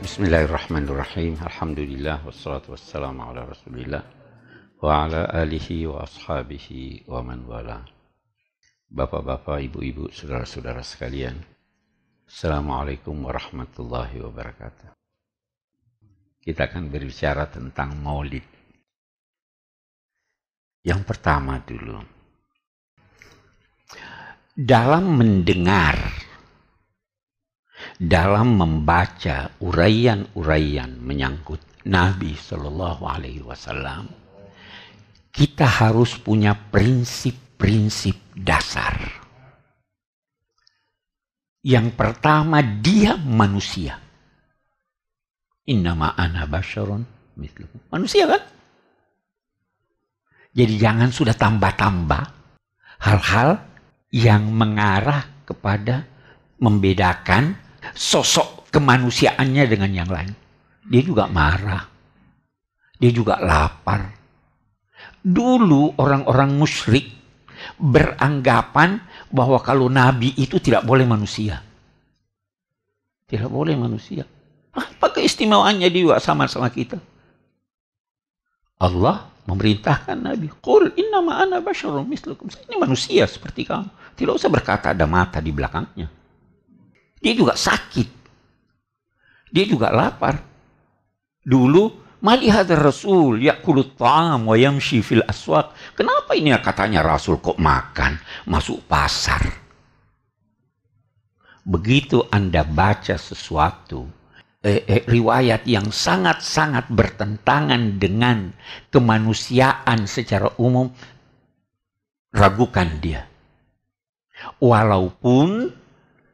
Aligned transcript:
Bismillahirrahmanirrahim. 0.00 1.36
Alhamdulillah 1.44 2.24
wassalatu 2.24 2.72
wassalamu 2.72 3.20
ala 3.20 3.44
Rasulillah 3.44 4.00
wa 4.80 5.04
ala 5.04 5.28
alihi 5.28 5.84
wa 5.84 6.08
ashabihi 6.08 7.04
wa 7.04 7.20
man 7.20 7.44
wala. 7.44 7.84
Bapak-bapak, 8.88 9.60
ibu-ibu, 9.60 10.08
saudara-saudara 10.08 10.80
sekalian. 10.80 11.36
Assalamualaikum 12.24 13.12
warahmatullahi 13.12 14.24
wabarakatuh. 14.24 14.88
Kita 16.48 16.64
akan 16.64 16.88
berbicara 16.88 17.52
tentang 17.52 17.92
maulid. 18.00 18.48
Yang 20.80 21.00
pertama 21.04 21.60
dulu. 21.60 22.00
Dalam 24.56 25.20
mendengar 25.20 26.19
dalam 28.00 28.56
membaca 28.56 29.52
uraian-uraian 29.60 30.96
menyangkut 31.04 31.84
Nabi 31.84 32.32
Shallallahu 32.32 33.04
Alaihi 33.04 33.44
Wasallam, 33.44 34.08
kita 35.28 35.68
harus 35.68 36.16
punya 36.16 36.56
prinsip-prinsip 36.56 38.16
dasar. 38.32 38.96
Yang 41.60 41.92
pertama 41.92 42.64
dia 42.64 43.20
manusia. 43.20 44.00
Innama 45.68 46.16
ana 46.16 46.48
basyarun 46.48 47.04
Manusia 47.92 48.24
kan? 48.28 48.42
Jadi 50.56 50.74
jangan 50.76 51.08
sudah 51.12 51.36
tambah-tambah 51.36 52.24
hal-hal 53.00 53.60
yang 54.12 54.50
mengarah 54.50 55.46
kepada 55.46 56.04
membedakan 56.58 57.56
sosok 57.94 58.70
kemanusiaannya 58.70 59.64
dengan 59.66 59.90
yang 59.90 60.10
lain. 60.10 60.32
Dia 60.86 61.02
juga 61.04 61.30
marah. 61.30 61.86
Dia 63.00 63.10
juga 63.12 63.40
lapar. 63.40 64.12
Dulu 65.20 65.96
orang-orang 66.00 66.56
musyrik 66.56 67.06
beranggapan 67.76 69.00
bahwa 69.28 69.60
kalau 69.60 69.88
nabi 69.88 70.32
itu 70.36 70.60
tidak 70.60 70.84
boleh 70.84 71.04
manusia. 71.04 71.60
Tidak 73.30 73.46
boleh 73.46 73.78
manusia. 73.78 74.26
Apa 74.74 75.14
keistimewaannya 75.14 75.88
dia 75.90 76.18
sama-sama 76.18 76.66
kita? 76.70 76.98
Allah 78.80 79.28
memerintahkan 79.44 80.16
Nabi, 80.16 80.48
Qul 80.62 80.94
innama 80.96 81.42
ana 81.42 81.60
basyarum 81.60 82.06
mislukum. 82.06 82.48
Ini 82.48 82.80
manusia 82.80 83.28
seperti 83.28 83.68
kamu. 83.68 83.90
Tidak 84.16 84.32
usah 84.34 84.48
berkata 84.48 84.96
ada 84.96 85.04
mata 85.04 85.42
di 85.42 85.52
belakangnya. 85.52 86.08
Dia 87.20 87.32
juga 87.36 87.54
sakit. 87.54 88.08
Dia 89.52 89.64
juga 89.68 89.92
lapar. 89.92 90.40
Dulu 91.44 92.16
melihat 92.24 92.68
Rasul 92.76 93.44
yakulut 93.44 93.96
ta'am 93.96 94.48
wa 94.48 94.56
yamshi 94.56 95.04
fil 95.04 95.24
aswaq. 95.24 95.96
Kenapa 95.96 96.32
ini 96.36 96.52
katanya 96.60 97.04
Rasul 97.04 97.40
kok 97.40 97.60
makan, 97.60 98.16
masuk 98.48 98.84
pasar? 98.88 99.40
Begitu 101.60 102.24
Anda 102.32 102.64
baca 102.64 103.20
sesuatu, 103.20 104.08
eh, 104.64 104.84
eh, 104.88 105.04
riwayat 105.04 105.68
yang 105.68 105.92
sangat-sangat 105.92 106.88
bertentangan 106.88 108.00
dengan 108.00 108.52
kemanusiaan 108.88 110.08
secara 110.08 110.56
umum, 110.56 110.88
ragukan 112.32 112.88
dia. 113.00 113.28
Walaupun 114.56 115.79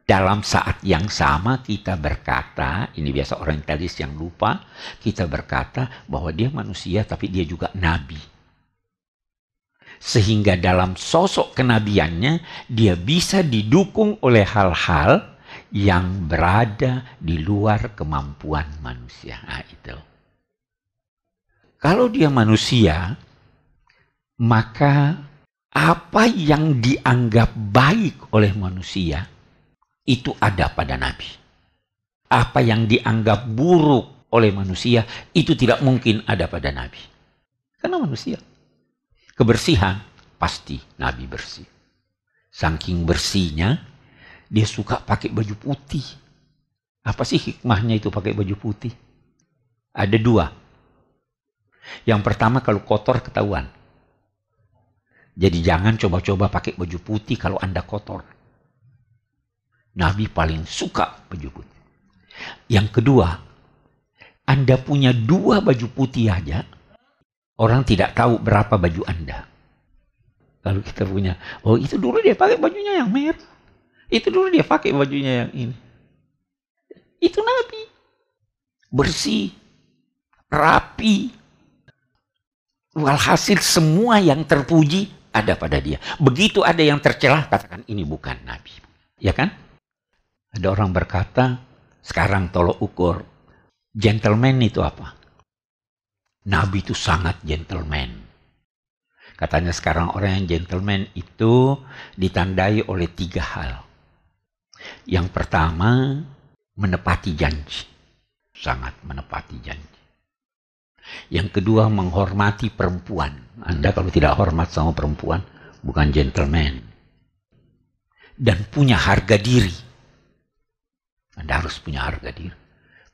dalam 0.06 0.46
saat 0.46 0.86
yang 0.86 1.10
sama 1.10 1.66
kita 1.66 1.98
berkata, 1.98 2.94
ini 2.94 3.10
biasa 3.10 3.42
orientalis 3.42 3.98
yang 3.98 4.14
lupa, 4.14 4.62
kita 5.02 5.26
berkata 5.26 6.06
bahwa 6.06 6.30
dia 6.30 6.46
manusia 6.46 7.02
tapi 7.02 7.26
dia 7.26 7.42
juga 7.42 7.74
nabi. 7.74 8.22
Sehingga 9.98 10.54
dalam 10.54 10.94
sosok 10.94 11.58
kenabiannya 11.58 12.38
dia 12.70 12.94
bisa 12.94 13.42
didukung 13.42 14.22
oleh 14.22 14.46
hal-hal 14.46 15.34
yang 15.74 16.30
berada 16.30 17.18
di 17.18 17.42
luar 17.42 17.98
kemampuan 17.98 18.78
manusia. 18.86 19.42
Nah, 19.42 19.66
itu. 19.66 19.96
Kalau 21.82 22.06
dia 22.06 22.30
manusia, 22.30 23.18
maka 24.38 25.18
apa 25.74 26.24
yang 26.30 26.78
dianggap 26.78 27.50
baik 27.52 28.30
oleh 28.30 28.54
manusia, 28.54 29.26
itu 30.06 30.32
ada 30.38 30.70
pada 30.70 30.94
Nabi. 30.94 31.26
Apa 32.30 32.62
yang 32.62 32.86
dianggap 32.86 33.50
buruk 33.50 34.30
oleh 34.30 34.50
manusia 34.54 35.06
itu 35.34 35.58
tidak 35.58 35.82
mungkin 35.82 36.22
ada 36.26 36.46
pada 36.46 36.70
Nabi. 36.70 36.98
Karena 37.78 37.98
manusia. 38.02 38.38
Kebersihan 39.36 40.00
pasti 40.40 40.80
Nabi 40.96 41.28
bersih. 41.28 41.66
Saking 42.50 43.04
bersihnya 43.04 43.76
dia 44.48 44.64
suka 44.64 45.02
pakai 45.02 45.28
baju 45.28 45.54
putih. 45.58 46.06
Apa 47.06 47.22
sih 47.22 47.38
hikmahnya 47.38 48.00
itu 48.00 48.08
pakai 48.10 48.32
baju 48.34 48.54
putih? 48.58 48.90
Ada 49.92 50.18
dua. 50.18 50.50
Yang 52.02 52.20
pertama 52.26 52.58
kalau 52.64 52.82
kotor 52.82 53.22
ketahuan. 53.22 53.70
Jadi 55.36 55.60
jangan 55.60 56.00
coba-coba 56.00 56.48
pakai 56.48 56.74
baju 56.74 56.98
putih 56.98 57.36
kalau 57.36 57.60
Anda 57.60 57.84
kotor. 57.84 58.35
Nabi 59.96 60.28
paling 60.28 60.68
suka 60.68 61.24
baju 61.26 61.48
putih. 61.48 61.80
Yang 62.68 63.00
kedua, 63.00 63.40
Anda 64.44 64.76
punya 64.76 65.16
dua 65.16 65.64
baju 65.64 65.88
putih 65.88 66.28
aja, 66.28 66.68
orang 67.56 67.82
tidak 67.88 68.12
tahu 68.12 68.36
berapa 68.36 68.76
baju 68.76 69.02
Anda. 69.08 69.48
Kalau 70.60 70.84
kita 70.84 71.08
punya, 71.08 71.40
oh 71.64 71.80
itu 71.80 71.96
dulu 71.96 72.20
dia 72.20 72.36
pakai 72.36 72.60
bajunya 72.60 73.00
yang 73.00 73.08
merah. 73.08 73.40
Itu 74.12 74.28
dulu 74.30 74.52
dia 74.52 74.62
pakai 74.62 74.92
bajunya 74.92 75.46
yang 75.46 75.50
ini. 75.54 75.76
Itu 77.18 77.40
Nabi. 77.40 77.82
Bersih, 78.92 79.50
rapi. 80.52 81.32
Walhasil 82.96 83.60
semua 83.60 84.20
yang 84.20 84.44
terpuji 84.44 85.12
ada 85.32 85.52
pada 85.52 85.76
dia. 85.80 86.00
Begitu 86.16 86.64
ada 86.64 86.80
yang 86.80 86.96
tercelah, 86.96 87.44
katakan 87.48 87.84
ini 87.88 88.02
bukan 88.08 88.40
Nabi. 88.44 88.72
Ya 89.20 89.36
kan? 89.36 89.52
Ada 90.56 90.72
orang 90.72 90.88
berkata, 90.88 91.60
sekarang 92.00 92.48
tolok 92.48 92.80
ukur, 92.80 93.20
gentleman 93.92 94.56
itu 94.64 94.80
apa? 94.80 95.12
Nabi 96.48 96.80
itu 96.80 96.96
sangat 96.96 97.44
gentleman. 97.44 98.24
Katanya 99.36 99.68
sekarang 99.76 100.16
orang 100.16 100.40
yang 100.40 100.46
gentleman 100.48 101.12
itu 101.12 101.76
ditandai 102.16 102.88
oleh 102.88 103.04
tiga 103.12 103.44
hal. 103.44 103.84
Yang 105.04 105.28
pertama, 105.28 106.24
menepati 106.80 107.36
janji. 107.36 107.84
Sangat 108.56 108.96
menepati 109.04 109.60
janji. 109.60 110.00
Yang 111.28 111.60
kedua, 111.60 111.92
menghormati 111.92 112.72
perempuan. 112.72 113.60
Anda 113.60 113.92
kalau 113.92 114.08
tidak 114.08 114.40
hormat 114.40 114.72
sama 114.72 114.96
perempuan, 114.96 115.44
bukan 115.84 116.08
gentleman. 116.16 116.80
Dan 118.40 118.64
punya 118.72 118.96
harga 118.96 119.36
diri. 119.36 119.85
Anda 121.36 121.60
harus 121.60 121.76
punya 121.78 122.08
harga 122.08 122.32
diri. 122.32 122.56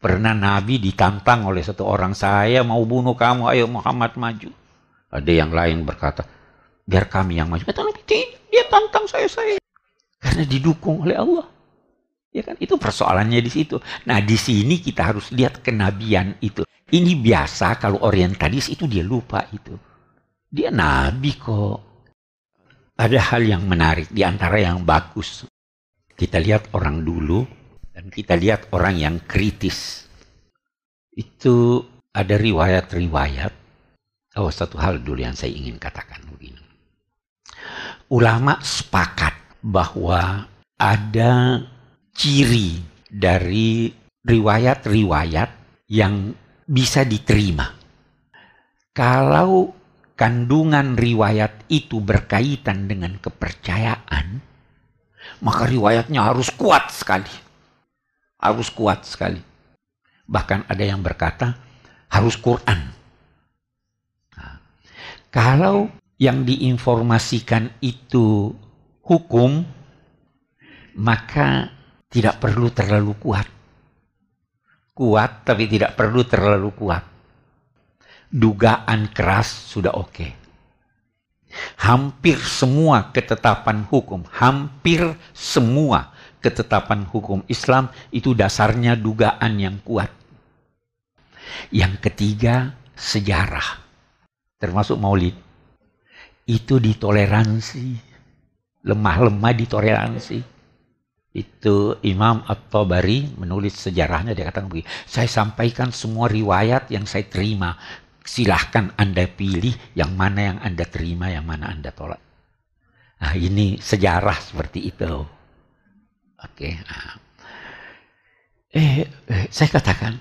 Pernah 0.02 0.34
Nabi 0.34 0.82
ditantang 0.82 1.46
oleh 1.46 1.62
satu 1.62 1.86
orang, 1.86 2.14
saya 2.14 2.66
mau 2.66 2.82
bunuh 2.82 3.14
kamu, 3.14 3.46
ayo 3.54 3.70
Muhammad 3.70 4.18
maju. 4.18 4.50
Ada 5.12 5.30
yang 5.30 5.54
lain 5.54 5.86
berkata, 5.86 6.26
biar 6.82 7.06
kami 7.06 7.38
yang 7.38 7.46
maju. 7.46 7.62
Kata 7.62 7.86
Nabi, 7.86 8.02
dia 8.50 8.64
tantang 8.66 9.06
saya, 9.06 9.30
saya. 9.30 9.62
Karena 10.18 10.42
didukung 10.42 11.06
oleh 11.06 11.18
Allah. 11.18 11.46
Ya 12.32 12.42
kan, 12.42 12.56
itu 12.58 12.74
persoalannya 12.80 13.44
di 13.44 13.50
situ. 13.52 13.76
Nah, 14.08 14.18
di 14.24 14.34
sini 14.34 14.80
kita 14.80 15.12
harus 15.12 15.30
lihat 15.30 15.60
kenabian 15.60 16.34
itu. 16.40 16.64
Ini 16.92 17.12
biasa 17.20 17.78
kalau 17.78 18.02
orientalis 18.02 18.72
itu 18.72 18.88
dia 18.88 19.04
lupa 19.04 19.44
itu. 19.52 19.76
Dia 20.52 20.68
nabi 20.68 21.32
kok. 21.36 21.78
Ada 22.96 23.32
hal 23.32 23.48
yang 23.48 23.64
menarik 23.64 24.12
di 24.12 24.20
antara 24.20 24.60
yang 24.60 24.84
bagus. 24.84 25.48
Kita 26.12 26.36
lihat 26.36 26.72
orang 26.76 27.00
dulu 27.00 27.61
dan 28.02 28.10
kita 28.10 28.34
lihat 28.34 28.66
orang 28.74 28.98
yang 28.98 29.16
kritis. 29.22 30.10
Itu 31.14 31.86
ada 32.10 32.34
riwayat-riwayat. 32.34 33.54
Oh, 34.42 34.50
satu 34.50 34.74
hal 34.82 35.06
dulu 35.06 35.22
yang 35.22 35.38
saya 35.38 35.54
ingin 35.54 35.78
katakan 35.78 36.18
begini. 36.26 36.58
Ulama 38.10 38.58
sepakat 38.58 39.62
bahwa 39.62 40.50
ada 40.74 41.62
ciri 42.10 42.82
dari 43.06 43.94
riwayat-riwayat 44.26 45.50
yang 45.86 46.34
bisa 46.66 47.06
diterima. 47.06 47.70
Kalau 48.90 49.70
kandungan 50.18 50.98
riwayat 50.98 51.70
itu 51.70 52.02
berkaitan 52.02 52.90
dengan 52.90 53.14
kepercayaan, 53.22 54.42
maka 55.46 55.64
riwayatnya 55.70 56.18
harus 56.18 56.50
kuat 56.50 56.90
sekali 56.90 57.51
harus 58.42 58.68
kuat 58.74 59.06
sekali. 59.06 59.38
Bahkan 60.26 60.66
ada 60.66 60.82
yang 60.82 60.98
berkata 60.98 61.54
harus 62.10 62.34
Quran. 62.34 62.90
Nah, 64.34 64.58
kalau 65.30 65.86
yang 66.18 66.42
diinformasikan 66.42 67.78
itu 67.78 68.50
hukum, 69.06 69.62
maka 70.98 71.70
tidak 72.10 72.42
perlu 72.42 72.68
terlalu 72.74 73.14
kuat. 73.16 73.46
Kuat 74.92 75.48
tapi 75.48 75.70
tidak 75.70 75.96
perlu 75.96 76.26
terlalu 76.26 76.68
kuat. 76.76 77.04
Dugaan 78.28 79.08
keras 79.14 79.48
sudah 79.72 79.94
oke. 79.96 80.12
Okay. 80.12 80.30
Hampir 81.84 82.40
semua 82.40 83.12
ketetapan 83.12 83.84
hukum, 83.84 84.24
hampir 84.32 85.04
semua 85.36 86.12
ketetapan 86.42 87.06
hukum 87.06 87.46
Islam 87.46 87.88
itu 88.10 88.34
dasarnya 88.34 88.98
dugaan 88.98 89.56
yang 89.56 89.78
kuat. 89.86 90.10
Yang 91.70 92.10
ketiga, 92.10 92.74
sejarah. 92.98 93.80
Termasuk 94.58 94.98
maulid. 94.98 95.38
Itu 96.44 96.82
ditoleransi. 96.82 98.10
Lemah-lemah 98.82 99.52
ditoleransi. 99.54 100.38
Itu 101.32 101.96
Imam 102.04 102.44
At-Tabari 102.44 103.40
menulis 103.40 103.80
sejarahnya 103.80 104.36
dia 104.36 104.52
katakan 104.52 104.68
begini, 104.68 104.84
saya 105.08 105.24
sampaikan 105.24 105.88
semua 105.88 106.28
riwayat 106.28 106.92
yang 106.92 107.08
saya 107.08 107.24
terima 107.24 107.72
silahkan 108.22 108.94
Anda 109.00 109.26
pilih 109.26 109.72
yang 109.96 110.14
mana 110.14 110.40
yang 110.54 110.58
Anda 110.62 110.84
terima, 110.86 111.32
yang 111.32 111.48
mana 111.48 111.72
Anda 111.72 111.90
tolak. 111.90 112.20
Nah, 113.22 113.32
ini 113.38 113.78
sejarah 113.78 114.34
seperti 114.34 114.92
itu. 114.92 115.24
Oke. 116.42 116.68
Nah. 116.86 117.16
Eh, 118.72 119.04
eh, 119.04 119.46
saya 119.52 119.68
katakan, 119.68 120.16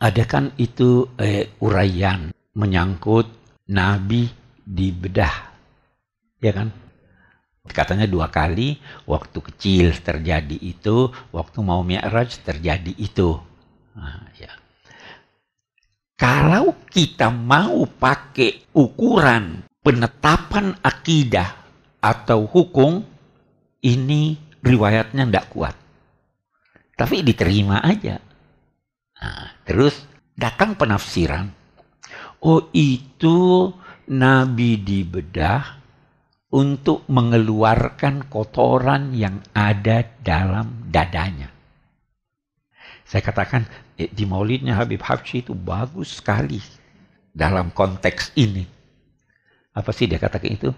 ada 0.00 0.24
kan 0.24 0.56
itu 0.56 1.12
eh, 1.20 1.52
uraian 1.60 2.32
menyangkut 2.56 3.28
Nabi 3.68 4.26
di 4.64 4.88
bedah, 4.90 5.36
ya 6.40 6.52
kan? 6.56 6.68
Katanya 7.62 8.10
dua 8.10 8.26
kali, 8.32 8.80
waktu 9.06 9.38
kecil 9.38 9.94
terjadi 10.02 10.56
itu, 10.58 11.12
waktu 11.30 11.58
mau 11.62 11.86
mi'raj 11.86 12.42
terjadi 12.42 12.90
itu. 12.98 13.38
Nah, 13.94 14.26
ya. 14.34 14.50
Kalau 16.18 16.74
kita 16.90 17.30
mau 17.30 17.86
pakai 17.86 18.72
ukuran 18.74 19.62
penetapan 19.84 20.74
akidah 20.82 21.54
atau 22.02 22.50
hukum, 22.50 23.04
ini 23.82 24.38
riwayatnya 24.62 25.26
tidak 25.26 25.46
kuat. 25.50 25.74
Tapi 26.94 27.26
diterima 27.26 27.82
aja. 27.82 28.22
Nah, 29.18 29.46
terus 29.66 30.06
datang 30.38 30.78
penafsiran. 30.78 31.50
Oh 32.42 32.70
itu 32.74 33.70
Nabi 34.10 34.82
dibedah 34.82 35.82
untuk 36.52 37.08
mengeluarkan 37.08 38.28
kotoran 38.28 39.14
yang 39.16 39.40
ada 39.56 40.04
dalam 40.20 40.90
dadanya. 40.90 41.48
Saya 43.08 43.22
katakan 43.24 43.64
eh, 43.96 44.10
di 44.10 44.28
maulidnya 44.28 44.76
Habib 44.76 45.00
Habsyi 45.00 45.44
itu 45.44 45.56
bagus 45.56 46.20
sekali 46.20 46.60
dalam 47.32 47.72
konteks 47.72 48.36
ini. 48.36 48.81
Apa 49.72 49.88
sih 49.96 50.04
dia 50.04 50.20
katakan 50.20 50.52
itu? 50.52 50.70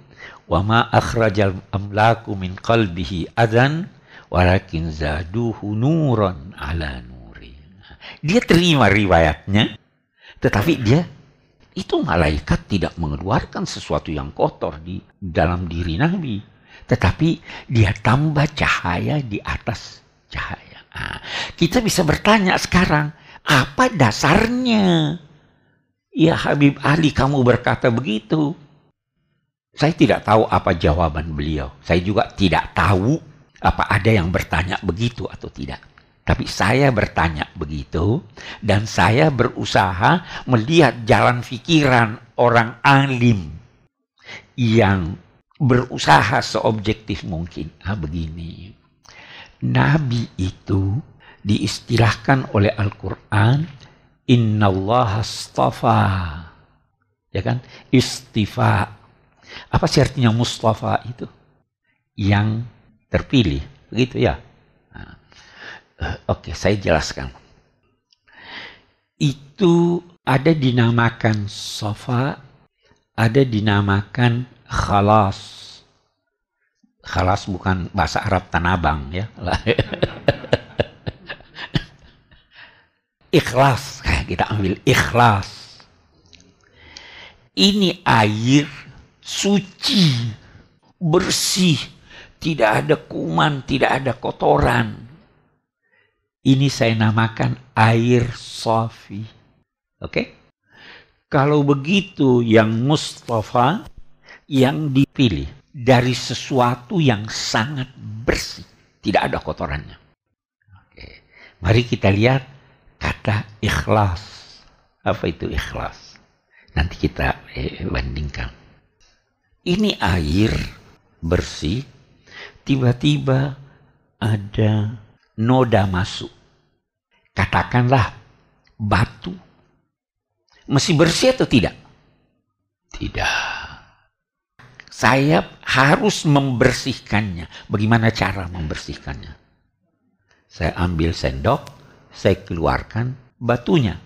Wa 0.47 0.63
ma 0.63 0.87
akhrajal 0.87 1.59
amlaku 1.75 2.39
min 2.39 2.55
qalbihi 2.55 3.35
adan 3.35 3.91
walakin 4.31 4.95
zaduhu 4.95 5.75
nuran 5.75 6.55
ala 6.55 7.03
nuri. 7.03 7.59
Dia 8.23 8.39
terima 8.39 8.87
riwayatnya, 8.87 9.75
tetapi 10.39 10.73
dia 10.79 11.03
itu 11.75 11.99
malaikat 11.99 12.71
tidak 12.71 12.95
mengeluarkan 12.95 13.67
sesuatu 13.67 14.15
yang 14.15 14.31
kotor 14.31 14.79
di 14.79 15.03
dalam 15.19 15.67
diri 15.67 15.99
Nabi. 15.99 16.39
Tetapi 16.87 17.29
dia 17.67 17.91
tambah 17.99 18.47
cahaya 18.55 19.19
di 19.19 19.43
atas 19.43 19.99
cahaya. 20.31 20.87
Nah, 20.95 21.19
kita 21.59 21.83
bisa 21.83 22.07
bertanya 22.07 22.55
sekarang, 22.55 23.11
apa 23.43 23.91
dasarnya? 23.91 25.19
Ya 26.15 26.39
Habib 26.39 26.79
Ali 26.87 27.11
kamu 27.11 27.43
berkata 27.43 27.91
begitu. 27.91 28.55
Saya 29.75 29.93
tidak 29.95 30.23
tahu 30.23 30.47
apa 30.47 30.75
jawaban 30.79 31.35
beliau. 31.35 31.75
Saya 31.83 31.99
juga 31.99 32.31
tidak 32.31 32.75
tahu 32.75 33.19
apa 33.59 33.91
ada 33.91 34.11
yang 34.11 34.31
bertanya 34.31 34.79
begitu 34.83 35.27
atau 35.27 35.51
tidak. 35.51 35.83
Tapi 36.25 36.49
saya 36.49 36.89
bertanya 36.89 37.53
begitu 37.53 38.25
dan 38.65 38.89
saya 38.89 39.29
berusaha 39.29 40.45
melihat 40.49 41.05
jalan 41.05 41.45
pikiran 41.45 42.17
orang 42.41 42.81
alim 42.81 43.53
yang 44.57 45.21
berusaha 45.61 46.41
seobjektif 46.41 47.29
mungkin. 47.29 47.69
Ah 47.85 47.93
begini 47.93 48.73
nabi 49.65 50.29
itu 50.37 51.01
diistilahkan 51.41 52.53
oleh 52.53 52.73
Al-Quran 52.77 53.65
Innallaha 54.29 55.21
astafa 55.25 56.01
ya 57.33 57.41
kan 57.45 57.61
istifa 57.93 59.04
apa 59.71 59.87
sih 59.87 60.01
artinya 60.03 60.31
Mustafa 60.31 61.03
itu 61.09 61.27
yang 62.15 62.63
terpilih 63.11 63.63
begitu 63.91 64.27
ya 64.27 64.39
nah, 64.95 65.19
oke 66.31 66.51
okay, 66.51 66.55
saya 66.55 66.79
jelaskan 66.79 67.31
itu 69.19 70.03
ada 70.27 70.51
dinamakan 70.51 71.47
sofa 71.47 72.39
ada 73.15 73.43
dinamakan 73.47 74.47
khalas 74.67 75.65
Khalas 77.05 77.45
bukan 77.45 77.93
bahasa 77.93 78.25
Arab 78.25 78.49
tanabang 78.49 79.13
ya. 79.13 79.29
ikhlas 83.39 84.01
kita 84.25 84.49
ambil 84.49 84.81
ikhlas. 84.89 85.77
Ini 87.55 88.01
air 88.03 88.67
suci, 89.25 90.13
bersih, 91.01 91.81
tidak 92.37 92.85
ada 92.85 92.97
kuman, 93.01 93.65
tidak 93.65 94.05
ada 94.05 94.13
kotoran. 94.13 95.01
Ini 96.45 96.69
saya 96.69 96.93
namakan 96.93 97.57
air 97.73 98.29
sofi. 98.37 99.25
Oke? 100.05 100.45
Kalau 101.33 101.65
begitu 101.65 102.45
yang 102.45 102.85
Mustafa 102.85 103.89
yang 104.45 104.93
dipilih 104.93 105.49
dari 105.73 106.13
sesuatu 106.13 107.01
yang 107.01 107.27
sangat 107.33 107.89
bersih. 107.97 108.69
Tidak 109.01 109.19
ada 109.25 109.41
kotorannya. 109.41 109.97
Oke. 110.85 111.07
Mari 111.65 111.83
kita 111.89 112.13
lihat 112.13 112.45
kata 113.01 113.49
ikhlas. 113.65 114.23
Apa 115.01 115.25
itu 115.29 115.49
ikhlas? 115.49 116.21
Nanti 116.77 117.09
kita 117.09 117.41
eh, 117.57 117.89
bandingkan. 117.89 118.64
Ini 119.65 119.97
air 119.97 120.53
bersih, 121.25 121.81
tiba-tiba 122.69 123.57
ada 124.21 124.73
noda 125.41 125.89
masuk. 125.89 126.31
Katakanlah 127.33 128.13
batu. 128.77 129.33
Masih 130.69 130.97
bersih 130.97 131.33
atau 131.33 131.49
tidak? 131.49 131.73
Tidak 132.93 133.65
saya 134.95 135.43
harus 135.67 136.23
membersihkannya. 136.23 137.67
Bagaimana 137.67 138.15
cara 138.15 138.47
membersihkannya? 138.47 139.35
Saya 140.47 140.71
ambil 140.79 141.11
sendok, 141.11 141.67
saya 142.15 142.39
keluarkan 142.47 143.19
batunya. 143.43 143.99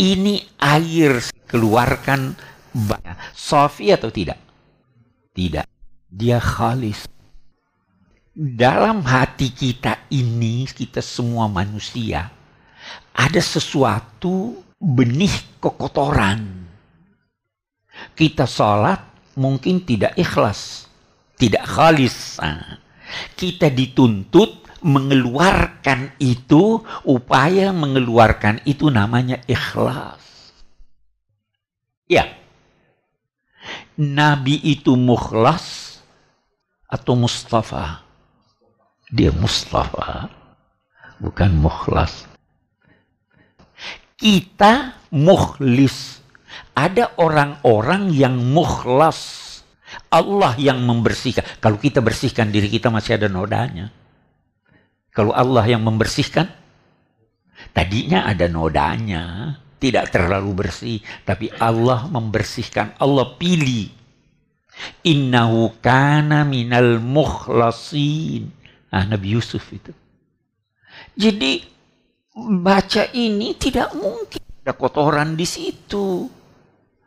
Ini 0.00 0.56
air 0.56 1.20
keluarkan 1.44 2.32
Sofi 3.34 3.90
atau 3.90 4.10
tidak? 4.10 4.38
Tidak. 5.34 5.66
Dia 6.08 6.38
khalis. 6.38 7.04
Dalam 8.38 9.02
hati 9.02 9.50
kita 9.50 10.06
ini, 10.14 10.62
kita 10.70 11.02
semua 11.02 11.50
manusia, 11.50 12.30
ada 13.10 13.42
sesuatu 13.42 14.62
benih 14.78 15.58
kekotoran. 15.58 16.70
Kita 18.14 18.46
sholat, 18.46 19.02
mungkin 19.34 19.82
tidak 19.82 20.14
ikhlas, 20.14 20.86
tidak 21.34 21.66
khalis. 21.66 22.38
Nah, 22.38 22.78
kita 23.34 23.74
dituntut 23.74 24.70
mengeluarkan 24.86 26.14
itu, 26.22 26.78
upaya 27.02 27.74
mengeluarkan 27.74 28.62
itu 28.62 28.86
namanya 28.86 29.42
ikhlas. 29.50 30.22
Ya. 32.06 32.38
Nabi 33.98 34.62
itu 34.62 34.94
mukhlas 34.94 35.98
atau 36.86 37.18
Mustafa? 37.18 38.06
Dia 39.10 39.34
Mustafa, 39.34 40.30
bukan 41.18 41.50
mukhlas. 41.58 42.30
Kita 44.14 44.94
mukhlis. 45.10 46.22
Ada 46.78 47.18
orang-orang 47.18 48.14
yang 48.14 48.38
mukhlas. 48.38 49.46
Allah 50.14 50.54
yang 50.54 50.78
membersihkan. 50.86 51.58
Kalau 51.58 51.74
kita 51.82 51.98
bersihkan 51.98 52.54
diri 52.54 52.70
kita 52.70 52.94
masih 52.94 53.18
ada 53.18 53.26
nodanya. 53.26 53.90
Kalau 55.10 55.34
Allah 55.34 55.66
yang 55.66 55.82
membersihkan, 55.82 56.46
tadinya 57.74 58.30
ada 58.30 58.46
nodanya, 58.46 59.58
tidak 59.78 60.10
terlalu 60.10 60.66
bersih, 60.66 60.98
tapi 61.22 61.50
Allah 61.58 62.06
membersihkan, 62.10 62.98
Allah 62.98 63.34
pilih. 63.38 63.90
Innahu 65.02 65.74
kana 65.82 66.46
minal 66.46 67.02
mukhlasin. 67.02 68.50
Nah, 68.94 69.02
Nabi 69.06 69.34
Yusuf 69.34 69.64
itu. 69.74 69.90
Jadi 71.18 71.66
baca 72.62 73.10
ini 73.10 73.58
tidak 73.58 73.90
mungkin 73.98 74.38
ada 74.62 74.76
kotoran 74.76 75.34
di 75.34 75.42
situ. 75.42 76.30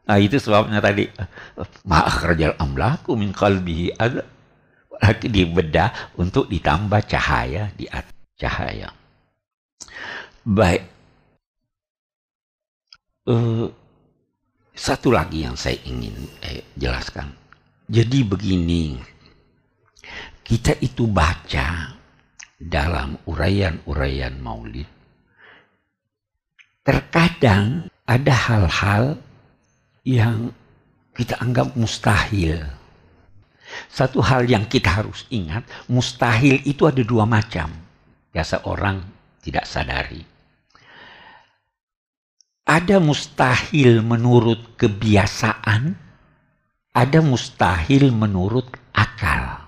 Nah 0.04 0.18
itu 0.20 0.36
sebabnya 0.42 0.84
tadi 0.84 1.08
ma'akhrajal 1.88 2.60
amlaku 2.60 3.16
min 3.16 3.32
qalbihi 3.32 3.96
ada 3.96 4.28
lagi 5.00 5.32
dibedah 5.32 6.20
untuk 6.20 6.52
ditambah 6.52 7.00
cahaya 7.08 7.72
di 7.72 7.88
atas 7.88 8.18
cahaya. 8.36 8.92
Baik. 10.44 10.91
Uh, 13.22 13.70
satu 14.74 15.14
lagi 15.14 15.46
yang 15.46 15.54
saya 15.54 15.78
ingin 15.86 16.26
eh, 16.42 16.66
jelaskan. 16.74 17.30
Jadi 17.86 18.26
begini, 18.26 18.98
kita 20.42 20.74
itu 20.82 21.06
baca 21.06 21.94
dalam 22.58 23.22
uraian-uraian 23.30 24.42
maulid, 24.42 24.90
terkadang 26.82 27.94
ada 28.10 28.34
hal-hal 28.34 29.22
yang 30.02 30.50
kita 31.14 31.38
anggap 31.46 31.78
mustahil. 31.78 32.58
Satu 33.86 34.18
hal 34.26 34.50
yang 34.50 34.66
kita 34.66 34.98
harus 34.98 35.30
ingat, 35.30 35.62
mustahil 35.86 36.58
itu 36.66 36.90
ada 36.90 37.06
dua 37.06 37.30
macam. 37.30 37.70
Biasa 38.34 38.66
orang 38.66 39.06
tidak 39.46 39.70
sadari. 39.70 40.31
Ada 42.72 43.04
mustahil 43.04 44.00
menurut 44.00 44.80
kebiasaan, 44.80 45.92
ada 46.96 47.20
mustahil 47.20 48.16
menurut 48.16 48.72
akal. 48.96 49.68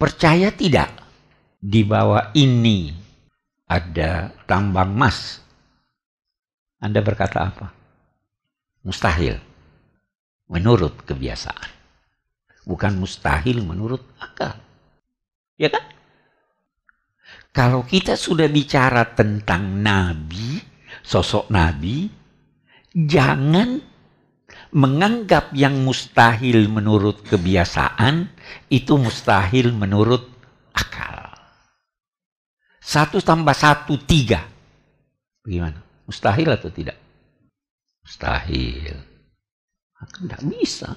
Percaya 0.00 0.48
tidak? 0.48 1.06
di 1.66 1.82
bawah 1.82 2.30
ini 2.38 2.94
ada 3.66 4.30
tambang 4.46 4.94
emas, 4.94 5.42
Anda 6.78 7.02
berkata 7.02 7.50
apa? 7.50 7.66
Mustahil. 8.86 9.42
Menurut 10.46 11.02
kebiasaan. 11.02 11.74
Bukan 12.62 13.02
mustahil 13.02 13.66
menurut 13.66 13.98
akal. 14.22 14.54
Ya 15.58 15.66
kan? 15.74 15.82
Kalau 17.50 17.82
kita 17.82 18.14
sudah 18.14 18.46
bicara 18.46 19.02
tentang 19.10 19.82
nabi, 19.82 20.62
sosok 21.06 21.54
nabi, 21.54 22.10
jangan 22.90 23.78
menganggap 24.74 25.54
yang 25.54 25.86
mustahil 25.86 26.66
menurut 26.66 27.22
kebiasaan 27.22 28.26
itu 28.66 28.98
mustahil 28.98 29.70
menurut 29.70 30.26
akal. 30.74 31.30
Satu 32.82 33.22
tambah 33.22 33.54
satu, 33.54 33.98
tiga. 34.02 34.42
Bagaimana? 35.42 35.78
Mustahil 36.06 36.50
atau 36.50 36.70
tidak? 36.70 36.98
Mustahil. 38.02 38.94
Tidak 39.96 40.42
bisa. 40.46 40.94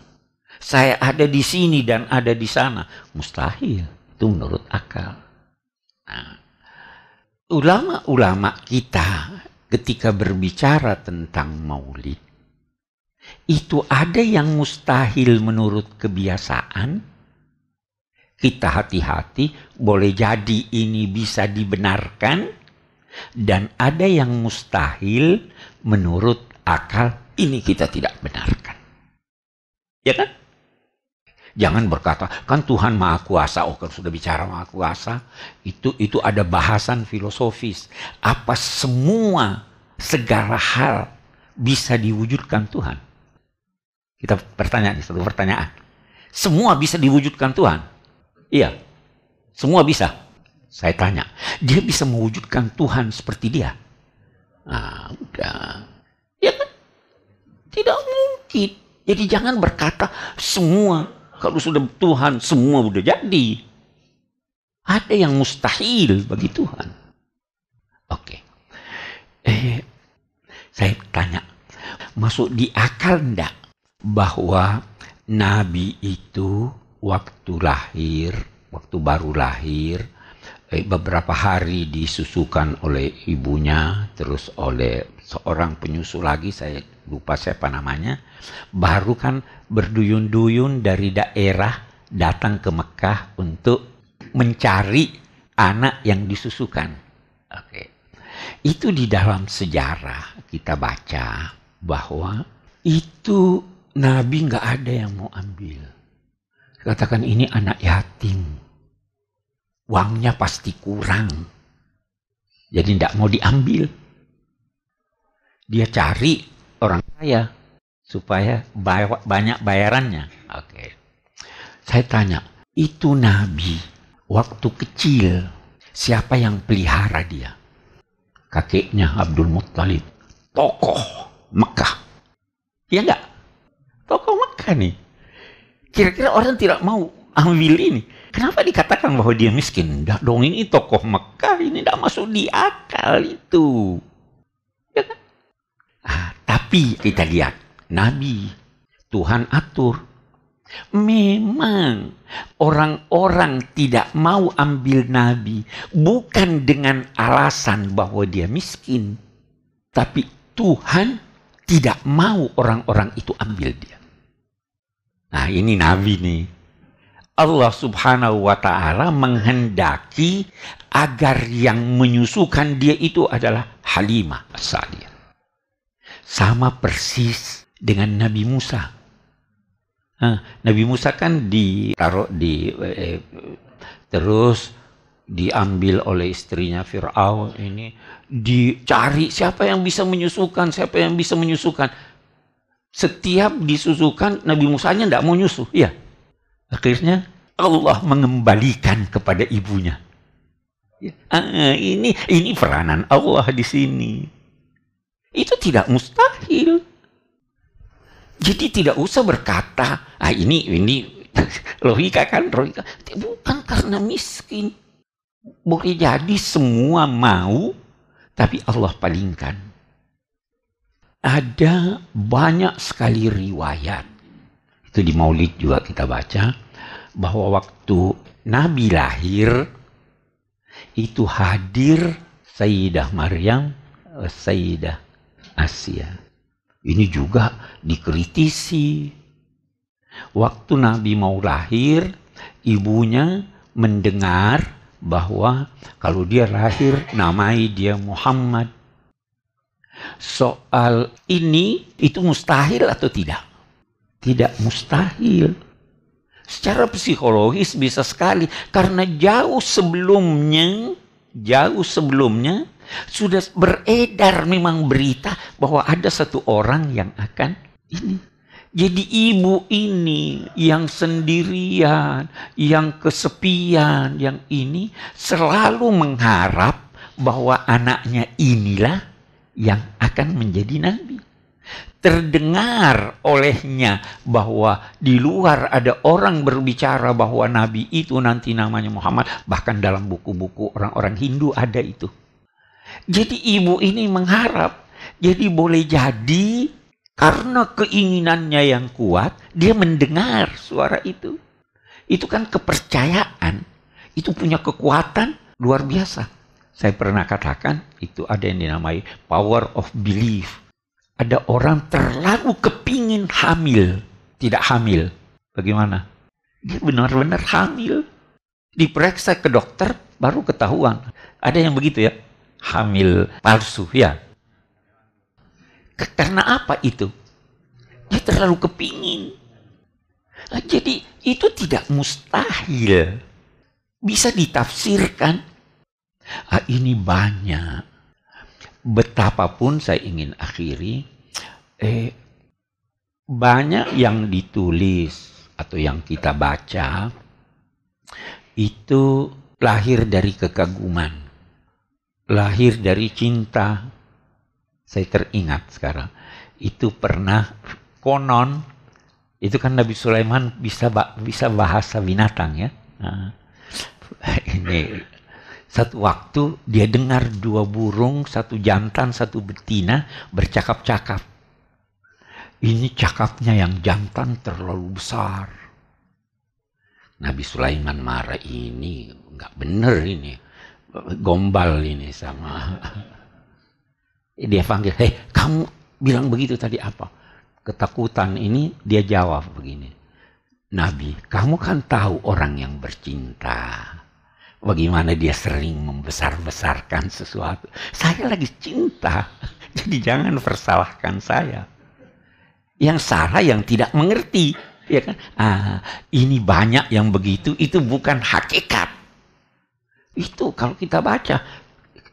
Saya 0.60 1.02
ada 1.02 1.26
di 1.26 1.42
sini 1.42 1.82
dan 1.82 2.06
ada 2.10 2.34
di 2.38 2.46
sana. 2.46 2.86
Mustahil. 3.18 3.86
Itu 4.14 4.30
menurut 4.30 4.70
akal. 4.70 5.18
Nah, 6.06 6.38
ulama-ulama 7.50 8.54
kita 8.62 9.49
ketika 9.70 10.10
berbicara 10.10 10.98
tentang 11.00 11.62
maulid, 11.62 12.18
itu 13.46 13.86
ada 13.86 14.22
yang 14.22 14.58
mustahil 14.58 15.38
menurut 15.40 16.02
kebiasaan, 16.02 17.06
kita 18.40 18.68
hati-hati, 18.82 19.78
boleh 19.78 20.12
jadi 20.16 20.60
ini 20.74 21.06
bisa 21.06 21.46
dibenarkan, 21.46 22.50
dan 23.36 23.70
ada 23.78 24.08
yang 24.10 24.32
mustahil 24.42 25.50
menurut 25.86 26.50
akal, 26.66 27.14
ini 27.38 27.62
kita 27.62 27.86
tidak 27.92 28.18
benarkan. 28.24 28.78
Ya 30.02 30.14
kan? 30.16 30.39
Jangan 31.60 31.92
berkata, 31.92 32.32
kan 32.48 32.64
Tuhan 32.64 32.96
Maha 32.96 33.20
Kuasa. 33.20 33.68
Oh, 33.68 33.76
kalau 33.76 33.92
sudah 33.92 34.08
bicara 34.08 34.48
Maha 34.48 34.64
Kuasa, 34.64 35.20
itu 35.68 35.92
itu 36.00 36.16
ada 36.24 36.48
bahasan 36.48 37.04
filosofis. 37.04 37.92
Apa 38.24 38.56
semua 38.56 39.68
segala 40.00 40.56
hal 40.56 41.12
bisa 41.52 42.00
diwujudkan 42.00 42.64
Tuhan? 42.72 42.96
Kita 44.16 44.40
bertanya 44.56 44.96
satu 45.04 45.20
pertanyaan. 45.20 45.68
Semua 46.32 46.80
bisa 46.80 46.96
diwujudkan 46.96 47.52
Tuhan? 47.52 47.84
Iya. 48.48 48.80
Semua 49.52 49.84
bisa. 49.84 50.16
Saya 50.72 50.96
tanya, 50.96 51.28
dia 51.60 51.84
bisa 51.84 52.08
mewujudkan 52.08 52.72
Tuhan 52.72 53.12
seperti 53.12 53.52
dia? 53.52 53.76
Nah, 54.64 55.12
udah. 55.12 55.84
Ya 56.40 56.56
kan? 56.56 56.70
Tidak 57.68 57.98
mungkin. 58.00 58.70
Jadi 59.04 59.24
jangan 59.28 59.60
berkata 59.60 60.08
semua 60.40 61.19
kalau 61.40 61.58
sudah 61.58 61.82
Tuhan 61.98 62.44
semua 62.44 62.84
sudah 62.84 63.02
jadi. 63.02 63.48
Ada 64.84 65.16
yang 65.16 65.38
mustahil 65.40 66.28
bagi 66.28 66.50
Tuhan. 66.52 66.88
Oke. 68.10 68.38
Eh, 69.46 69.80
saya 70.74 70.94
tanya, 71.14 71.42
masuk 72.18 72.52
di 72.52 72.68
akal 72.74 73.22
ndak 73.22 73.54
bahwa 74.02 74.82
Nabi 75.30 75.96
itu 76.02 76.68
waktu 77.00 77.54
lahir, 77.62 78.34
waktu 78.74 78.96
baru 78.98 79.32
lahir, 79.36 80.04
beberapa 80.70 81.34
hari 81.34 81.90
disusukan 81.90 82.86
oleh 82.86 83.26
ibunya, 83.26 84.14
terus 84.14 84.54
oleh 84.62 85.18
seorang 85.18 85.82
penyusu 85.82 86.22
lagi, 86.22 86.54
saya 86.54 86.78
lupa 87.10 87.34
siapa 87.34 87.74
namanya, 87.74 88.22
baru 88.70 89.18
kan 89.18 89.42
berduyun-duyun 89.66 90.86
dari 90.86 91.10
daerah 91.10 91.74
datang 92.06 92.62
ke 92.62 92.70
Mekah 92.70 93.42
untuk 93.42 93.80
mencari 94.38 95.10
anak 95.58 96.06
yang 96.06 96.30
disusukan. 96.30 96.94
Oke. 97.50 97.84
Itu 98.62 98.94
di 98.94 99.10
dalam 99.10 99.50
sejarah 99.50 100.46
kita 100.46 100.78
baca 100.78 101.50
bahwa 101.82 102.46
itu 102.86 103.58
Nabi 103.98 104.38
nggak 104.46 104.66
ada 104.66 104.92
yang 104.94 105.12
mau 105.18 105.34
ambil. 105.34 105.82
Katakan 106.86 107.26
ini 107.26 107.50
anak 107.50 107.82
yatim. 107.82 108.69
Uangnya 109.90 110.38
pasti 110.38 110.78
kurang. 110.78 111.28
Jadi 112.70 112.90
tidak 112.94 113.18
mau 113.18 113.26
diambil. 113.26 113.90
Dia 115.66 115.86
cari 115.90 116.46
orang 116.82 117.02
kaya 117.18 117.50
supaya 118.06 118.62
banyak 119.26 119.66
bayarannya. 119.66 120.30
Oke. 120.54 120.94
Saya 121.82 122.06
tanya, 122.06 122.40
itu 122.78 123.18
Nabi 123.18 123.82
waktu 124.30 124.70
kecil 124.78 125.50
siapa 125.90 126.38
yang 126.38 126.62
pelihara 126.62 127.26
dia? 127.26 127.58
Kakeknya 128.50 129.18
Abdul 129.18 129.50
Muttalib. 129.50 130.06
Tokoh 130.54 131.02
Mekah. 131.54 131.94
Iya 132.94 133.06
enggak? 133.06 133.22
Tokoh 134.06 134.34
Mekah 134.38 134.74
nih. 134.74 134.94
Kira-kira 135.90 136.30
orang 136.34 136.58
tidak 136.58 136.82
mau 136.86 137.10
ambil 137.34 137.74
ini. 137.78 138.02
Kenapa 138.40 138.64
dikatakan 138.64 139.20
bahwa 139.20 139.36
dia 139.36 139.52
miskin? 139.52 140.08
Dah 140.08 140.16
dong 140.24 140.48
ini 140.48 140.64
tokoh 140.64 141.04
Mekah, 141.04 141.60
ini 141.60 141.84
tidak 141.84 142.00
masuk 142.00 142.32
di 142.32 142.48
akal 142.48 143.20
itu. 143.20 144.00
Ya 144.96 145.04
kan? 145.04 145.20
Ah, 146.08 146.32
tapi 146.48 146.96
kita 146.96 147.28
lihat, 147.28 147.52
Nabi, 147.92 148.48
Tuhan 149.12 149.44
atur. 149.52 150.00
Memang 150.96 152.16
orang-orang 152.64 153.60
tidak 153.76 154.16
mau 154.16 154.48
ambil 154.56 155.04
Nabi 155.12 155.68
bukan 155.92 156.64
dengan 156.64 157.12
alasan 157.20 157.92
bahwa 157.92 158.24
dia 158.24 158.48
miskin. 158.48 159.20
Tapi 159.92 160.24
Tuhan 160.56 161.20
tidak 161.68 162.08
mau 162.08 162.48
orang-orang 162.56 163.12
itu 163.20 163.36
ambil 163.36 163.76
dia. 163.76 164.00
Nah 165.28 165.52
ini 165.52 165.76
Nabi 165.76 166.14
nih. 166.24 166.59
Allah 167.40 167.72
Subhanahu 167.72 168.52
wa 168.52 168.60
taala 168.60 169.16
menghendaki 169.16 170.44
agar 170.92 171.48
yang 171.48 171.80
menyusukan 171.96 172.76
dia 172.76 172.92
itu 173.00 173.24
adalah 173.32 173.80
Halimah 173.96 174.52
As-Sa'diyah. 174.52 175.08
Sama 176.28 176.76
persis 176.84 177.64
dengan 177.80 178.28
Nabi 178.28 178.44
Musa. 178.44 178.92
Nah, 180.20 180.38
Nabi 180.68 180.84
Musa 180.84 181.16
kan 181.16 181.48
ditaruh 181.48 182.28
di 182.28 182.76
eh, 182.76 183.24
terus 184.12 184.76
diambil 185.30 186.04
oleh 186.04 186.34
istrinya 186.34 186.82
Fir'aun 186.82 187.56
ini 187.56 187.94
dicari 188.26 189.30
siapa 189.30 189.70
yang 189.70 189.86
bisa 189.86 190.02
menyusukan 190.02 190.74
siapa 190.74 190.98
yang 190.98 191.14
bisa 191.14 191.38
menyusukan 191.38 191.88
setiap 192.90 193.54
disusukan 193.62 194.42
Nabi 194.42 194.66
Musa 194.66 194.90
nya 194.98 195.06
tidak 195.06 195.22
mau 195.22 195.38
nyusuh 195.38 195.70
ya 195.70 195.94
akhirnya 196.70 197.26
Allah 197.60 198.00
mengembalikan 198.06 199.10
kepada 199.12 199.44
ibunya. 199.50 200.00
Ya. 201.00 201.16
ah, 201.32 201.76
ini 201.76 202.12
ini 202.28 202.52
peranan 202.56 203.08
Allah 203.08 203.48
di 203.52 203.64
sini. 203.64 204.28
Itu 205.32 205.56
tidak 205.60 205.88
mustahil. 205.88 206.84
Jadi 208.40 208.66
tidak 208.72 208.96
usah 208.96 209.24
berkata 209.24 210.16
ah 210.16 210.32
ini 210.32 210.68
ini 210.72 210.96
logika 211.88 212.28
kan 212.28 212.48
logika. 212.52 212.84
Bukan 213.16 213.58
karena 213.68 214.00
miskin. 214.00 214.76
Boleh 215.64 215.96
jadi 215.96 216.36
semua 216.36 217.08
mau 217.08 217.72
tapi 218.36 218.60
Allah 218.68 218.92
palingkan. 218.96 219.56
Ada 221.20 222.00
banyak 222.16 222.80
sekali 222.80 223.28
riwayat 223.28 224.09
itu 224.90 225.06
di 225.06 225.14
Maulid 225.14 225.62
juga 225.62 225.86
kita 225.86 226.10
baca 226.10 226.50
bahwa 227.14 227.62
waktu 227.62 228.18
Nabi 228.50 228.90
lahir 228.90 229.70
itu 230.98 231.30
hadir 231.30 232.18
Sayyidah 232.58 233.14
Maryam 233.14 233.70
Sayyidah 234.26 234.98
Asia. 235.54 236.10
Ini 236.82 237.06
juga 237.06 237.54
dikritisi. 237.86 239.14
Waktu 240.34 240.74
Nabi 240.74 241.14
mau 241.14 241.38
lahir 241.38 242.10
ibunya 242.66 243.46
mendengar 243.78 244.66
bahwa 245.00 245.70
kalau 246.02 246.26
dia 246.26 246.50
lahir 246.50 247.06
namai 247.14 247.70
dia 247.70 247.94
Muhammad. 247.94 248.74
Soal 250.18 251.12
ini 251.28 251.84
itu 252.00 252.24
mustahil 252.24 252.88
atau 252.88 253.12
tidak? 253.12 253.49
Tidak 254.20 254.60
mustahil. 254.60 255.56
Secara 256.50 256.90
psikologis 256.90 257.78
bisa 257.78 258.02
sekali 258.02 258.50
karena 258.74 259.06
jauh 259.06 259.62
sebelumnya, 259.62 260.98
jauh 261.32 261.86
sebelumnya 261.86 262.66
sudah 263.06 263.40
beredar 263.54 264.50
memang 264.50 264.90
berita 264.90 265.38
bahwa 265.62 265.86
ada 265.86 266.10
satu 266.10 266.42
orang 266.50 266.90
yang 266.90 267.14
akan 267.16 267.54
ini. 267.94 268.18
Jadi 268.70 269.02
ibu 269.34 269.66
ini 269.74 270.46
yang 270.54 270.86
sendirian, 270.86 272.30
yang 272.54 273.02
kesepian, 273.02 274.22
yang 274.22 274.46
ini 274.50 274.94
selalu 275.18 275.90
mengharap 275.90 276.94
bahwa 277.18 277.66
anaknya 277.66 278.30
inilah 278.38 279.02
yang 279.58 279.82
akan 279.98 280.38
menjadi 280.38 280.86
nabi. 280.86 281.18
Terdengar 282.00 283.20
olehnya 283.28 284.00
bahwa 284.24 284.80
di 284.96 285.20
luar 285.20 285.68
ada 285.68 286.00
orang 286.08 286.48
berbicara 286.48 287.12
bahwa 287.12 287.44
nabi 287.52 287.92
itu 287.92 288.16
nanti 288.24 288.56
namanya 288.56 288.88
Muhammad. 288.88 289.28
Bahkan 289.44 289.84
dalam 289.84 290.08
buku-buku 290.08 290.72
orang-orang 290.80 291.20
Hindu 291.20 291.52
ada 291.52 291.84
itu. 291.84 292.08
Jadi 293.04 293.36
ibu 293.60 293.84
ini 293.84 294.08
mengharap. 294.08 294.88
Jadi 295.20 295.52
boleh 295.52 295.84
jadi 295.84 296.72
karena 297.20 297.68
keinginannya 297.76 298.62
yang 298.64 298.96
kuat, 298.96 299.36
dia 299.52 299.76
mendengar 299.76 300.56
suara 300.56 301.04
itu. 301.04 301.36
Itu 302.08 302.32
kan 302.32 302.48
kepercayaan. 302.48 303.60
Itu 304.16 304.32
punya 304.32 304.64
kekuatan 304.64 305.60
luar 305.60 305.84
biasa. 305.84 306.32
Saya 306.72 306.96
pernah 306.96 307.28
katakan 307.28 307.84
itu 308.00 308.24
ada 308.24 308.48
yang 308.48 308.64
dinamai 308.64 309.04
power 309.28 309.76
of 309.76 309.92
belief. 309.92 310.64
Ada 311.20 311.44
orang 311.52 311.92
terlalu 311.92 312.56
kepingin 312.64 313.28
hamil, 313.28 314.00
tidak 314.40 314.64
hamil. 314.72 315.12
Bagaimana? 315.52 316.08
Dia 316.64 316.80
benar-benar 316.80 317.44
hamil. 317.44 318.08
Diperiksa 318.72 319.36
ke 319.36 319.52
dokter, 319.52 320.00
baru 320.16 320.40
ketahuan. 320.48 321.04
Ada 321.44 321.60
yang 321.60 321.76
begitu 321.76 322.08
ya, 322.08 322.16
hamil 322.64 323.28
palsu 323.44 323.92
ya. 323.92 324.16
Karena 326.16 326.64
apa 326.64 326.80
itu? 326.80 327.12
Dia 328.08 328.24
terlalu 328.24 328.56
kepingin. 328.56 329.36
Nah, 330.56 330.64
jadi 330.64 331.04
itu 331.28 331.46
tidak 331.52 331.92
mustahil. 331.92 333.20
Bisa 334.00 334.32
ditafsirkan 334.32 335.50
Ah, 336.50 336.62
ini 336.70 336.94
banyak. 336.94 337.89
Betapapun 338.80 339.84
saya 339.84 340.00
ingin 340.00 340.32
akhiri, 340.40 341.04
eh, 341.80 342.10
banyak 343.30 343.94
yang 344.00 344.32
ditulis 344.32 345.30
atau 345.60 345.78
yang 345.78 346.02
kita 346.02 346.32
baca 346.34 347.12
itu 348.56 349.04
lahir 349.60 350.08
dari 350.08 350.34
kekaguman, 350.34 351.14
lahir 352.32 352.80
dari 352.80 353.12
cinta. 353.12 353.86
Saya 354.90 355.06
teringat 355.06 355.70
sekarang 355.70 356.10
itu 356.58 356.90
pernah 356.92 357.46
konon 358.02 358.60
itu 359.40 359.56
kan 359.56 359.72
Nabi 359.80 359.96
Sulaiman 359.96 360.52
bisa 360.60 360.92
bisa 361.24 361.48
bahasa 361.48 362.04
binatang 362.04 362.60
ya. 362.60 362.70
Nah, 363.00 363.32
ini 364.56 365.00
satu 365.70 366.02
waktu 366.02 366.58
dia 366.66 366.90
dengar 366.90 367.30
dua 367.30 367.62
burung, 367.62 368.26
satu 368.26 368.58
jantan, 368.58 369.14
satu 369.14 369.38
betina 369.46 370.10
bercakap-cakap. 370.34 371.22
Ini 372.60 372.92
cakapnya 372.98 373.54
yang 373.54 373.78
jantan 373.80 374.42
terlalu 374.42 374.98
besar. 374.98 375.48
Nabi 377.22 377.44
Sulaiman 377.46 378.02
marah 378.02 378.40
ini 378.42 379.14
nggak 379.14 379.54
bener 379.60 379.96
ini 380.04 380.34
gombal 381.20 381.84
ini 381.84 382.10
sama 382.16 382.80
dia 384.52 384.64
panggil 384.64 384.96
hei 384.96 385.12
kamu 385.36 385.68
bilang 386.00 386.32
begitu 386.32 386.56
tadi 386.56 386.80
apa 386.80 387.12
ketakutan 387.60 388.40
ini 388.40 388.72
dia 388.82 389.04
jawab 389.04 389.52
begini 389.52 389.92
Nabi 390.80 391.12
kamu 391.28 391.60
kan 391.60 391.84
tahu 391.84 392.24
orang 392.24 392.56
yang 392.56 392.80
bercinta 392.80 393.84
Bagaimana 394.60 395.16
dia 395.16 395.32
sering 395.32 395.88
membesar-besarkan 395.88 397.08
sesuatu. 397.08 397.72
Saya 397.96 398.28
lagi 398.28 398.52
cinta, 398.60 399.32
jadi 399.78 399.98
jangan 400.04 400.36
persalahkan 400.44 401.24
saya. 401.24 401.64
Yang 402.76 403.00
salah 403.00 403.40
yang 403.40 403.64
tidak 403.64 403.96
mengerti, 403.96 404.52
ya 404.92 405.00
kan? 405.00 405.16
Ah, 405.40 405.80
ini 406.12 406.44
banyak 406.44 406.92
yang 406.92 407.08
begitu, 407.08 407.56
itu 407.56 407.80
bukan 407.80 408.20
hakikat. 408.20 408.92
Itu 410.16 410.52
kalau 410.52 410.76
kita 410.76 411.00
baca, 411.00 411.40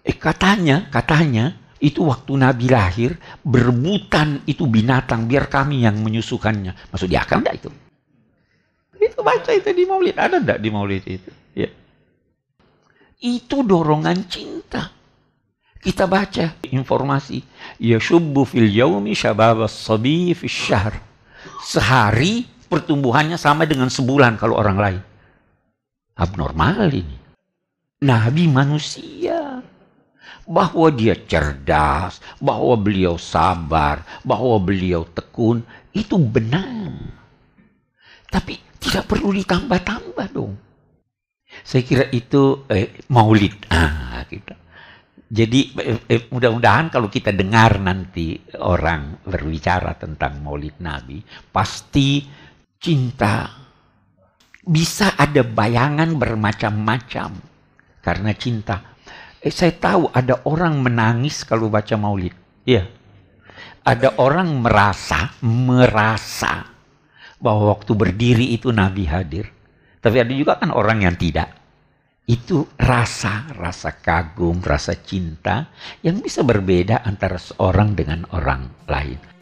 eh, 0.07 0.15
katanya, 0.15 0.87
katanya 0.87 1.67
itu 1.83 2.07
waktu 2.09 2.33
Nabi 2.41 2.67
lahir 2.73 3.19
berebutan 3.45 4.41
itu 4.49 4.65
binatang 4.65 5.29
biar 5.29 5.51
kami 5.51 5.85
yang 5.85 6.01
menyusukannya. 6.01 6.73
Maksud 6.95 7.11
akan 7.11 7.37
enggak 7.43 7.57
itu? 7.61 7.71
Itu 8.97 9.21
baca 9.21 9.51
itu 9.53 9.71
di 9.77 9.85
Maulid 9.85 10.17
ada 10.17 10.41
enggak 10.41 10.59
di 10.63 10.69
Maulid 10.73 11.05
itu? 11.05 11.31
Ya. 11.53 11.69
Itu 13.17 13.65
dorongan 13.65 14.29
cinta. 14.29 14.93
Kita 15.81 16.05
baca 16.05 16.61
informasi. 16.69 17.41
Yashubbu 17.81 18.43
fil 18.45 18.69
yaumi 18.69 19.17
syabab 19.17 19.65
sabi 19.71 20.37
fil 20.37 20.53
syahr. 20.53 20.99
Sehari 21.63 22.45
pertumbuhannya 22.67 23.39
sama 23.39 23.65
dengan 23.65 23.89
sebulan 23.89 24.37
kalau 24.37 24.59
orang 24.59 24.79
lain. 24.79 25.03
Abnormal 26.19 26.91
ini. 26.91 27.17
Nabi 28.03 28.51
manusia. 28.51 29.63
Bahwa 30.47 30.95
dia 30.95 31.19
cerdas, 31.27 32.23
bahwa 32.39 32.79
beliau 32.79 33.19
sabar, 33.19 34.07
bahwa 34.23 34.63
beliau 34.63 35.03
tekun, 35.03 35.63
itu 35.91 36.15
benar. 36.19 36.95
Tapi 38.31 38.59
tidak 38.79 39.11
perlu 39.11 39.35
ditambah-tambah 39.35 40.29
dong. 40.31 40.55
Saya 41.67 41.83
kira 41.83 42.07
itu 42.15 42.63
eh, 42.71 43.03
maulid. 43.11 43.67
Ah, 43.75 44.23
gitu. 44.31 44.55
Jadi 45.27 45.75
eh, 45.83 45.99
eh, 46.07 46.23
mudah-mudahan 46.31 46.95
kalau 46.95 47.11
kita 47.11 47.35
dengar 47.35 47.83
nanti 47.83 48.39
orang 48.63 49.27
berbicara 49.27 49.99
tentang 49.99 50.39
maulid 50.39 50.79
Nabi, 50.79 51.19
pasti 51.51 52.23
cinta 52.79 53.67
bisa 54.63 55.19
ada 55.19 55.43
bayangan 55.43 56.15
bermacam-macam 56.15 57.31
karena 57.99 58.31
cinta. 58.39 58.95
Eh, 59.43 59.51
saya 59.51 59.75
tahu 59.75 60.07
ada 60.15 60.47
orang 60.47 60.79
menangis 60.79 61.43
kalau 61.43 61.67
baca 61.67 61.99
maulid. 61.99 62.35
Iya. 62.63 62.87
Ada 63.83 64.23
orang 64.23 64.63
merasa, 64.63 65.35
merasa 65.43 66.67
bahwa 67.43 67.75
waktu 67.75 67.93
berdiri 67.95 68.55
itu 68.55 68.71
Nabi 68.71 69.07
hadir. 69.07 69.56
Tapi 70.07 70.23
ada 70.23 70.31
juga 70.31 70.55
kan 70.55 70.71
orang 70.71 71.03
yang 71.03 71.19
tidak. 71.19 71.51
Itu 72.31 72.71
rasa, 72.79 73.51
rasa 73.59 73.99
kagum, 73.99 74.63
rasa 74.63 74.95
cinta 75.03 75.75
yang 75.99 76.23
bisa 76.23 76.47
berbeda 76.47 77.03
antara 77.03 77.43
seorang 77.43 77.99
dengan 77.99 78.23
orang 78.31 78.87
lain. 78.87 79.36